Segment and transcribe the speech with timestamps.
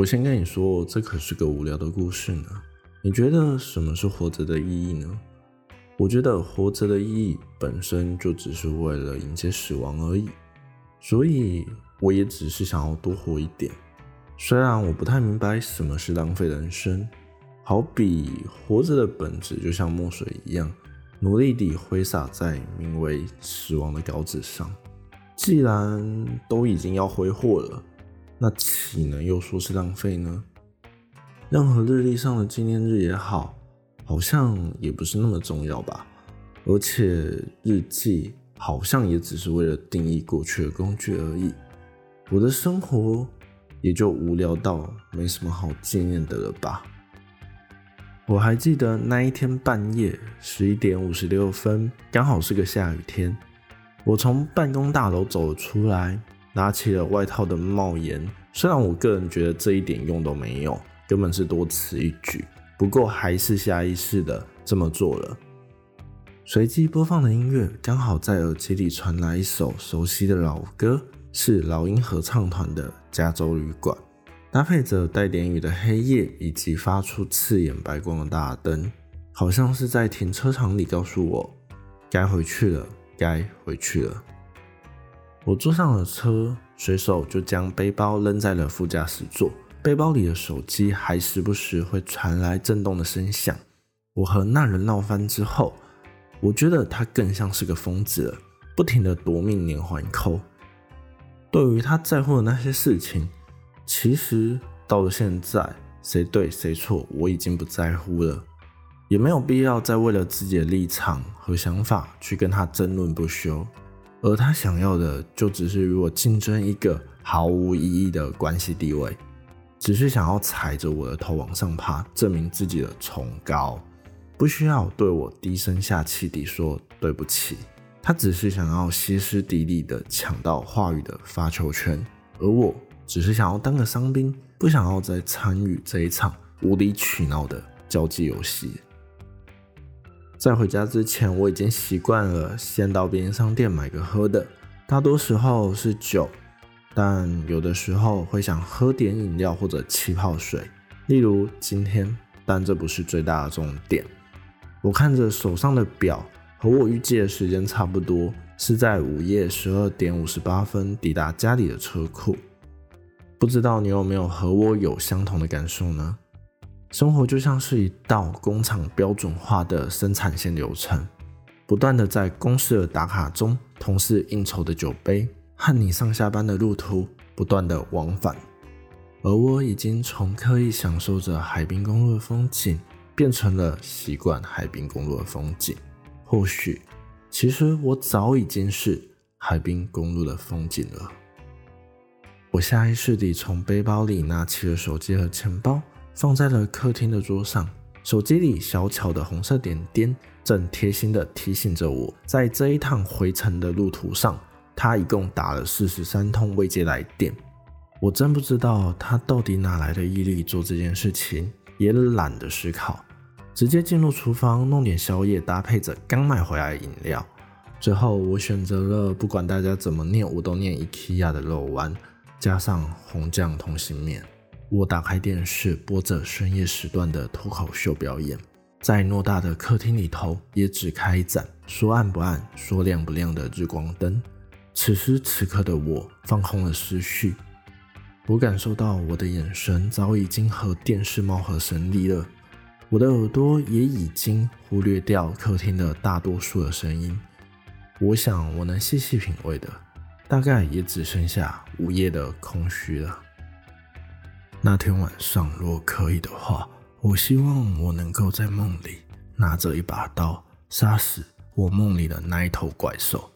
[0.00, 2.46] 我先跟你说，这可是个无聊的故事呢。
[3.02, 5.20] 你觉得什么是活着的意义呢？
[5.98, 10.30] 我觉得活着的意义本身就只是为了迎接死亡而已，
[11.00, 11.66] 所以
[12.00, 13.70] 我也只是想要多活一点。
[14.38, 17.06] 虽然我不太明白什么是浪费人生，
[17.62, 20.72] 好比活着的本质就像墨水一样，
[21.18, 24.74] 努力地挥洒在名为死亡的稿纸上。
[25.36, 27.82] 既然都已经要挥霍了，
[28.42, 30.42] 那岂能又说是浪费呢？
[31.50, 33.54] 任何日历上的纪念日也好，
[34.02, 36.06] 好像也不是那么重要吧。
[36.64, 37.04] 而且
[37.62, 41.52] 日记好像也只是为了定义过去的工具而已。
[42.30, 43.28] 我的生活
[43.82, 46.82] 也就无聊到没什么好纪念的了吧。
[48.26, 53.36] 我还记得那一天半夜十一点五十六分，刚好是个下雨天，
[54.04, 56.18] 我从办公大楼走了出来。
[56.52, 62.44] 拿起了外套的帽檐，虽然我个人觉得这一点用都没有，根本是多此一举，
[62.78, 65.38] 不过还是下意识的这么做了。
[66.44, 71.00] 随机播放的音乐刚好在耳机里传来一首熟悉的老歌，
[71.32, 73.96] 是老鹰合唱团的《加州旅馆》，
[74.50, 78.90] 搭配着带点雨的黑夜以及发出刺眼白光的大灯，
[79.32, 81.56] 好像是在停车场里告诉我，
[82.10, 82.84] 该回去了，
[83.16, 84.24] 该回去了。
[85.44, 89.50] 我坐上了车，随手就将背包扔在了副驾驶座。
[89.82, 93.56] 背包里的手机还时不时会传来震动的声响。
[94.12, 95.72] 我和那人闹翻之后，
[96.40, 98.38] 我觉得他更像是个疯子了，
[98.76, 100.38] 不停的夺命连环扣。
[101.50, 103.26] 对于他在乎的那些事情，
[103.86, 108.44] 其实到了现在，谁对谁错我已经不在乎了，
[109.08, 113.66] 也没有必要再为了自己的立场和想法去跟他争论不休。
[114.22, 119.16] 而他想要的，就只是与我竞争一个毫无意义的关系地位，
[119.78, 123.82] 只是想要踩着我的头往上爬，证明自己的崇高，
[124.36, 127.56] 不需要对我低声下气地说对不起。
[128.02, 132.04] 他只是想要歇斯底里地抢到话语的发球权，
[132.38, 132.74] 而我
[133.06, 138.72] 只是想要当个伤兵，不想要再参与这一场无理取闹的交际游戏。
[140.40, 144.46] 在回家之前，我已经习惯了先到便利商店买个喝的，
[144.86, 146.26] 大多时候是酒，
[146.94, 150.62] 但有的时候会想喝点饮料或者气泡水。
[151.08, 154.02] 例如今天，但这不是最大的重点。
[154.80, 156.24] 我看着手上的表，
[156.56, 162.34] 和我预计的时间差不多，是在午夜十二点五十八分抵达家里的车库。
[163.38, 166.16] 不知道你有没有和我有相同的感受呢？
[166.90, 171.06] 生活就像是一道工厂标准化的生产线流程，
[171.64, 177.06] 不断的在公司的打卡中、同事应酬的酒杯和你上下班的路途
[177.36, 178.36] 不断的往返，
[179.22, 182.80] 而我已经从刻意享受着海滨公路的风景，
[183.14, 185.76] 变成了习惯海滨公路的风景。
[186.24, 186.82] 或许，
[187.30, 189.00] 其实我早已经是
[189.38, 191.08] 海滨公路的风景了。
[192.50, 195.80] 我下意识地从背包里拿起了手机和钱包。
[196.20, 197.66] 放在了客厅的桌上，
[198.04, 200.14] 手机里小巧的红色点点
[200.44, 204.38] 正贴心的提醒着我，在这一趟回程的路途上，
[204.76, 207.34] 他一共打了四十三通未接来电。
[208.02, 213.02] 我真不知道他到底哪来的毅力做这件事情，也懒得思考，
[213.54, 217.26] 直接进入厨房弄点宵夜，搭配着刚买回来的饮料。
[217.80, 221.96] 最后我选择了不管大家怎么念，我都念 IKEA 的肉丸，
[222.38, 224.22] 加上红酱通心面。
[224.70, 228.38] 我打开电视，播着深夜时段的脱口秀表演，
[228.80, 234.22] 在偌大的客厅里头，也只开一盏说暗不暗、说亮不亮的日光灯。
[234.72, 237.34] 此时此刻的我，放空了思绪，
[238.28, 242.24] 我感受到我的眼神早已经和电视貌合神离了，
[242.90, 247.18] 我的耳朵也已经忽略掉客厅的大多数的声音。
[247.98, 249.68] 我想，我能细细品味的，
[250.28, 253.18] 大概也只剩下午夜的空虚了。
[254.62, 256.68] 那天晚上，如果可以的话，
[257.00, 258.98] 我希望我能够在梦里
[259.34, 261.24] 拿着一把刀，杀死
[261.54, 263.30] 我梦里的那一头怪兽。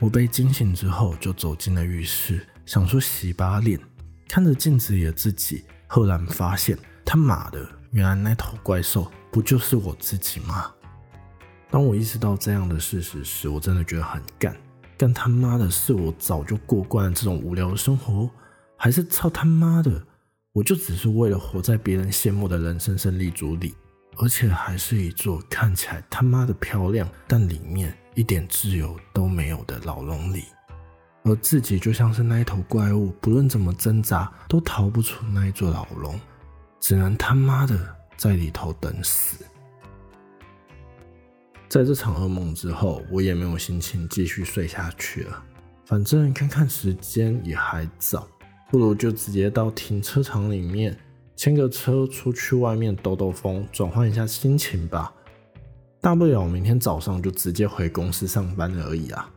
[0.00, 3.78] 我被惊醒之后，就走进了浴室，想说洗把脸，
[4.28, 10.68] 看着镜子里的自己，赫然发现，他妈的，原来那头怪兽不就是我自己吗？
[11.70, 14.56] 当我意识到这样的事实时，我真的觉得很干，
[14.98, 18.28] 干他妈的是我早就过惯了这种无聊的生活，
[18.76, 20.04] 还是操他妈的？
[20.54, 23.74] 我就只是为了活在别人羡慕的人生胜利组里，
[24.18, 30.44] 而且还是一座看起来他妈的漂亮，但里面一点自由都没有的牢笼里。
[31.24, 36.20] 而自己就像是那一头怪物，不论怎么挣扎都逃不出那一座牢笼，
[36.78, 37.76] 只能他妈的
[38.16, 39.44] 在里头等死。
[41.68, 45.42] 在这场噩梦之后，我也没有心情继续睡下去了。
[45.84, 48.28] 反正看看时间也还早，
[48.74, 50.98] 不如就直接到停车场里面
[51.36, 55.14] 牵个车出去外面兜兜风，转换一下心情吧。
[56.00, 59.30] 大不了明天早上就直接回公司上班而已啊。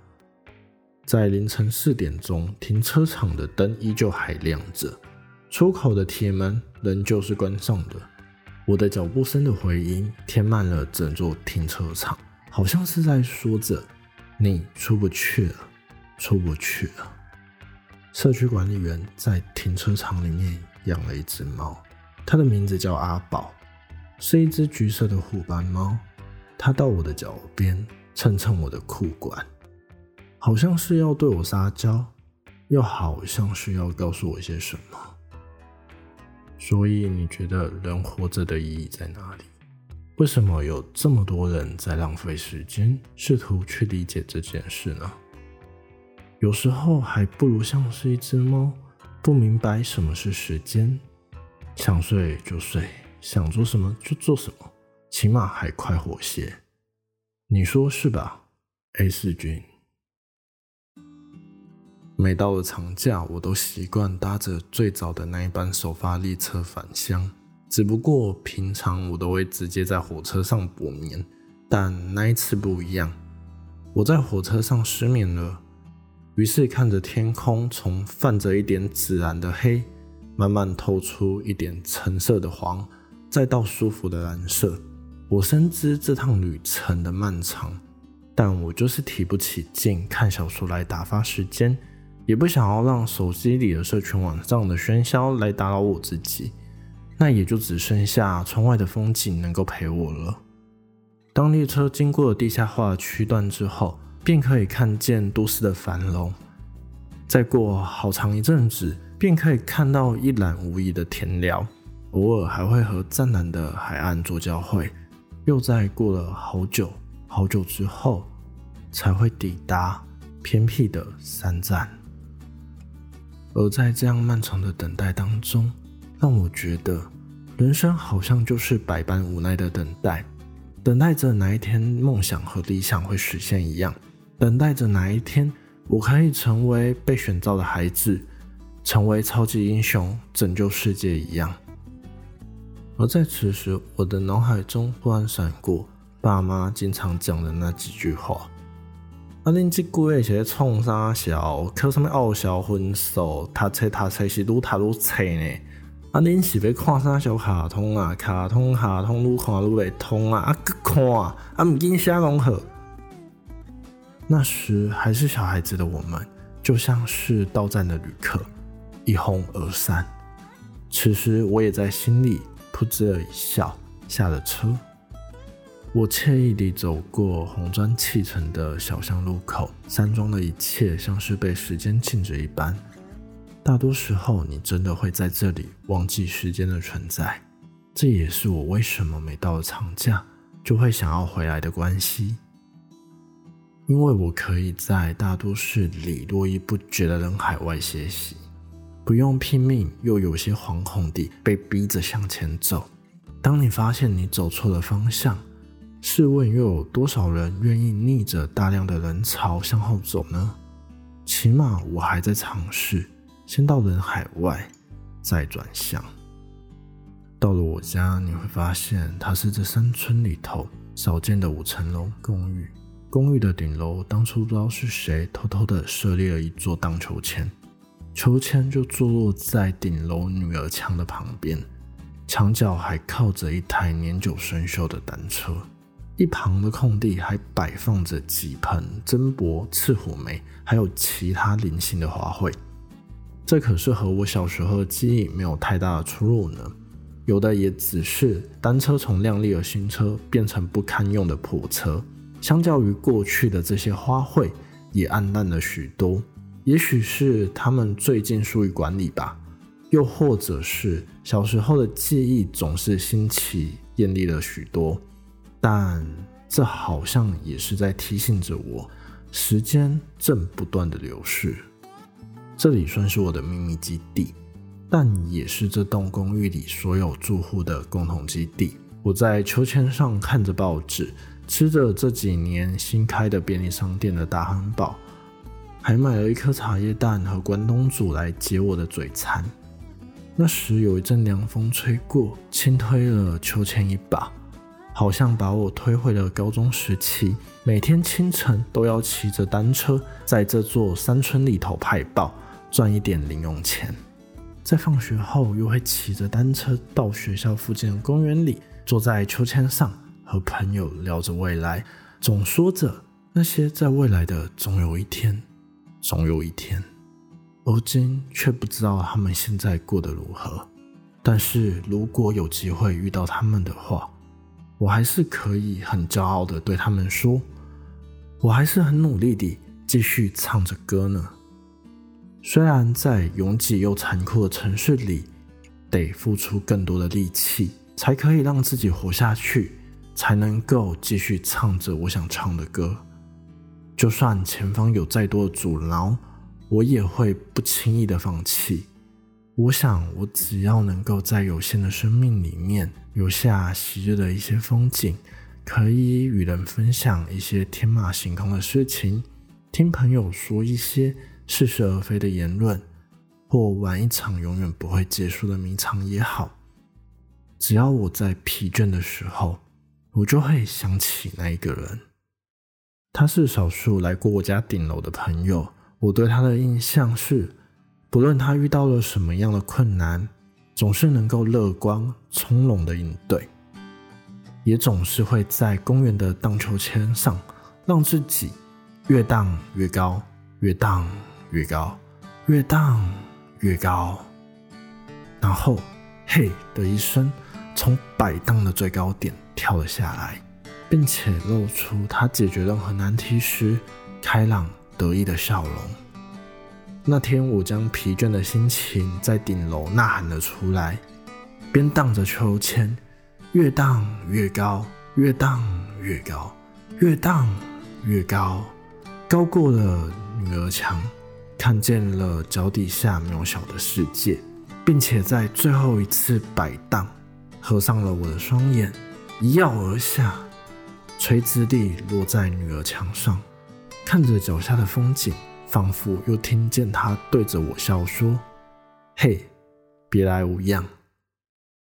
[1.06, 4.92] 在凌晨四点钟，停车场的灯依旧还亮着，
[5.52, 7.96] 出口的铁门仍旧是关上的。
[8.66, 12.18] 我的脚步声的回音填满了整座停车场，
[12.50, 13.84] 好像是在说着
[14.42, 15.56] ：“你出不去了，
[16.18, 17.14] 出不去了。”
[18.18, 21.78] 社区管理员在停车场里面养了一只猫，
[22.26, 23.54] 它的名字叫阿宝，
[24.18, 25.96] 是一只橘色的虎斑猫。
[26.58, 27.86] 它到我的脚边
[28.16, 29.46] 蹭蹭我的裤管。
[30.40, 32.04] 好像是要对我撒娇，
[32.70, 34.98] 又好像是要告诉我一些什么。
[36.58, 39.44] 所以你觉得人活着的意义在哪里？
[40.16, 45.14] 为什么有这么多人在浪费时间，试图去理解这件事呢？
[46.40, 48.72] 有时候还不如像是一只猫，
[49.24, 51.00] 不明白什么是时间，
[51.76, 52.88] 想睡就睡，
[53.20, 54.72] 想做什么就做什么，
[55.10, 56.54] 起码还快活些。
[57.48, 58.44] 你说是吧
[59.00, 59.64] ，A 四君？
[62.16, 67.32] 每到了长假，我都习惯搭着最早的那一班首发列车返乡。
[67.68, 71.26] 只不过平常我都会直接在火车上补眠，
[71.68, 73.12] 但那一次不一样。
[73.94, 75.60] 我在火车上失眠了，
[76.38, 79.84] 于是看着天空从泛着一点紫蓝的黑，
[80.36, 82.88] 慢慢透出一点橙色的黄，
[83.28, 84.80] 再到舒服的蓝色。
[85.30, 87.76] 我深知这趟旅程的漫长，
[88.36, 91.76] 但我就是提不起劲看小说来打发时间。
[92.28, 96.52] 也不想要让手机里的社群网上的喧嚣来打扰我自己，
[97.18, 100.38] 那也就只剩下窗外的风景能够陪我了。
[101.34, 106.34] 当列车经过地下化区段之后，便可以看见都市的繁荣。
[107.30, 111.66] 再过好长一阵子，便可以看到一览无遗的田寮，
[112.12, 114.92] 偶尔还会和湛蓝的海岸做交汇。
[115.46, 116.92] 又在过了好久
[117.26, 118.30] 好久之后，
[118.92, 120.04] 才会抵达
[120.44, 121.90] 偏僻的山站。
[123.54, 125.72] 而在这样漫长的等待当中，
[126.20, 127.02] 让我觉得
[127.56, 130.26] 人生好像就是百般无奈的等待，
[130.84, 133.96] 等待着哪一天梦想和理想会实现一样，
[134.40, 135.52] 等待着哪一天
[135.88, 138.20] 我可以成为被选召的孩子，
[138.84, 141.52] 成为超级英雄拯救世界一样。
[142.98, 145.88] 而在此时，我的脑海中忽然闪过
[146.22, 148.48] 爸妈经常讲的那几句话。
[149.44, 149.52] 啊！
[149.52, 151.72] 恁即几个是咧创啥笑？
[151.76, 153.50] 考什么奥小分数？
[153.54, 155.60] 读册读册是愈读愈册呢？
[156.12, 156.22] 啊！
[156.22, 158.14] 恁是要看啥小卡通啊？
[158.14, 160.42] 卡通卡通愈看愈袂通啊！
[160.42, 161.04] 啊，搁看
[161.56, 161.64] 啊！
[161.64, 162.54] 毋紧写拢好。
[164.28, 166.28] 那时还是小孩子的我们，
[166.62, 168.46] 就像是到站的旅客，
[169.06, 170.06] 一哄而散。
[170.90, 172.42] 此时我也在心里
[172.74, 173.78] 噗哧了一笑，
[174.08, 174.78] 下了车。
[175.94, 182.78] 我惬意地走过红砖砌成的小巷路口，山庄的一切像是被时间静止一般。
[183.64, 187.42] 大多时候，你真的会在这里忘记时间的存在。
[187.96, 190.24] 这也是我为什么每到了长假
[190.64, 192.36] 就会想要回来的关系，
[193.88, 198.36] 因为我可以在大都市里络绎不绝的人海外歇息，
[199.06, 202.86] 不用拼命又有些惶恐地被逼着向前走。
[203.42, 205.38] 当你发现你走错了方向，
[206.02, 210.54] 试问，又有多少人愿意逆着大量的人潮向后走呢？
[211.26, 213.10] 起码我还在尝试，
[213.46, 214.70] 先到人海外，
[215.22, 216.04] 再转向。
[217.40, 222.68] 到了我家，你会发现它是这山村里头少见的五层楼公寓。
[223.10, 227.50] 公寓的顶楼当初不知道是谁偷偷的设立了一座荡秋千，
[228.14, 231.58] 秋千就坐落在顶楼女儿墙的旁边，
[232.28, 235.56] 墙角还靠着一台年久生锈的单车。
[236.18, 242.54] 一旁的空地还摆放着几盆真柏、赤虎梅，还有其他零星的花卉。
[243.46, 246.60] 这可是和我小时候的记忆没有太大的出入呢。
[247.26, 252.04] 有的也只是单车从靓丽的新车变成不堪用的破车。
[252.42, 254.52] 相较于过去的这些花卉，
[254.92, 256.22] 也暗淡了许多。
[256.64, 259.40] 也许是他们最近疏于管理吧，
[259.90, 265.00] 又或者是小时候的记忆总是新奇艳丽了许多。
[265.62, 266.06] 但
[266.48, 268.90] 这好像也是在提醒着我，
[269.32, 271.56] 时间正不断的流逝。
[272.56, 274.34] 这里算是我的秘密基地，
[274.90, 278.78] 但也是这栋公寓里所有住户的共同基地。
[279.04, 281.14] 我在秋千上看着报纸，
[281.48, 284.96] 吃着这几年新开的便利商店的大汉堡，
[285.82, 289.44] 还买了一颗茶叶蛋和关东煮来解我的嘴馋。
[290.36, 294.32] 那时有一阵凉风吹过，轻推了秋千一把。
[294.94, 302.34] 好像把我推回了高中时期，每天清晨都要骑着单车在这座山村里头派报，
[302.72, 303.94] 赚一点零用钱。
[304.64, 309.92] 在放学后，又会骑着单车到学校附近的公园里，坐在秋千上
[310.28, 311.82] 和朋友聊着未来，
[312.20, 315.42] 总说着那些在未来的总有一天，
[316.02, 316.84] 总有一天。
[317.64, 320.68] 如今却不知道他们现在过得如何。
[321.24, 324.10] 但是如果有机会遇到他们的话，
[324.78, 327.42] 我还是可以很骄傲的对他们说，
[328.40, 329.58] 我还是很努力地
[329.88, 331.26] 继续唱着歌呢。
[332.44, 335.24] 虽然在拥挤又残酷的城市里，
[335.90, 339.77] 得付出更多的力气，才可以让自己活下去，
[340.18, 342.98] 才能够继续唱着我想唱的歌。
[343.96, 346.18] 就算前方有再多的阻挠，
[346.70, 348.88] 我也会不轻易的放弃。
[349.56, 355.16] 我想，我只要能够在有限的生命里面留下昔日的一些风景，
[355.64, 359.24] 可以与人分享一些天马行空的事情，
[359.72, 362.82] 听朋友说一些似是而非的言论，
[363.48, 366.58] 或玩一场永远不会结束的迷藏也好，
[367.60, 369.60] 只要我在疲倦的时候，
[370.18, 372.00] 我就会想起那一个人。
[373.14, 377.54] 他是少数来过我家顶楼的朋友，我对他的印象是。
[378.10, 380.28] 不论他遇到了什么样的困难，
[380.74, 383.48] 总是能够乐观从容的应对，
[384.64, 387.40] 也总是会在公园的荡秋千上，
[387.86, 388.50] 让自己
[389.08, 390.20] 越荡越高，
[390.62, 391.06] 越荡
[391.52, 392.00] 越高，
[392.48, 393.14] 越荡
[393.60, 394.18] 越高，
[395.42, 395.78] 然后
[396.26, 397.32] 嘿的一声，
[397.76, 400.42] 从摆荡的最高点跳了下来，
[400.88, 403.78] 并且露出他解决任何难题时
[404.22, 405.74] 开朗得意的笑容。
[407.04, 410.98] 那天，我将疲倦的心情在顶楼呐喊了出来，
[411.72, 412.96] 边荡着秋千，
[413.54, 414.86] 越荡越高，
[415.16, 415.64] 越荡
[416.02, 416.56] 越高，
[417.00, 417.48] 越荡
[418.04, 418.64] 越高，
[419.28, 420.12] 高过了
[420.44, 421.02] 女儿墙，
[421.58, 424.38] 看见了脚底下渺小的世界，
[424.86, 427.08] 并且在最后一次摆荡，
[427.62, 428.92] 合上了我的双眼，
[429.40, 430.34] 一跃而下，
[431.20, 433.40] 垂直地落在女儿墙上，
[434.04, 435.34] 看着脚下的风景。
[435.68, 438.40] 仿佛又听见她对着我笑说
[439.18, 439.46] ：“嘿，
[440.10, 440.84] 别来无恙。”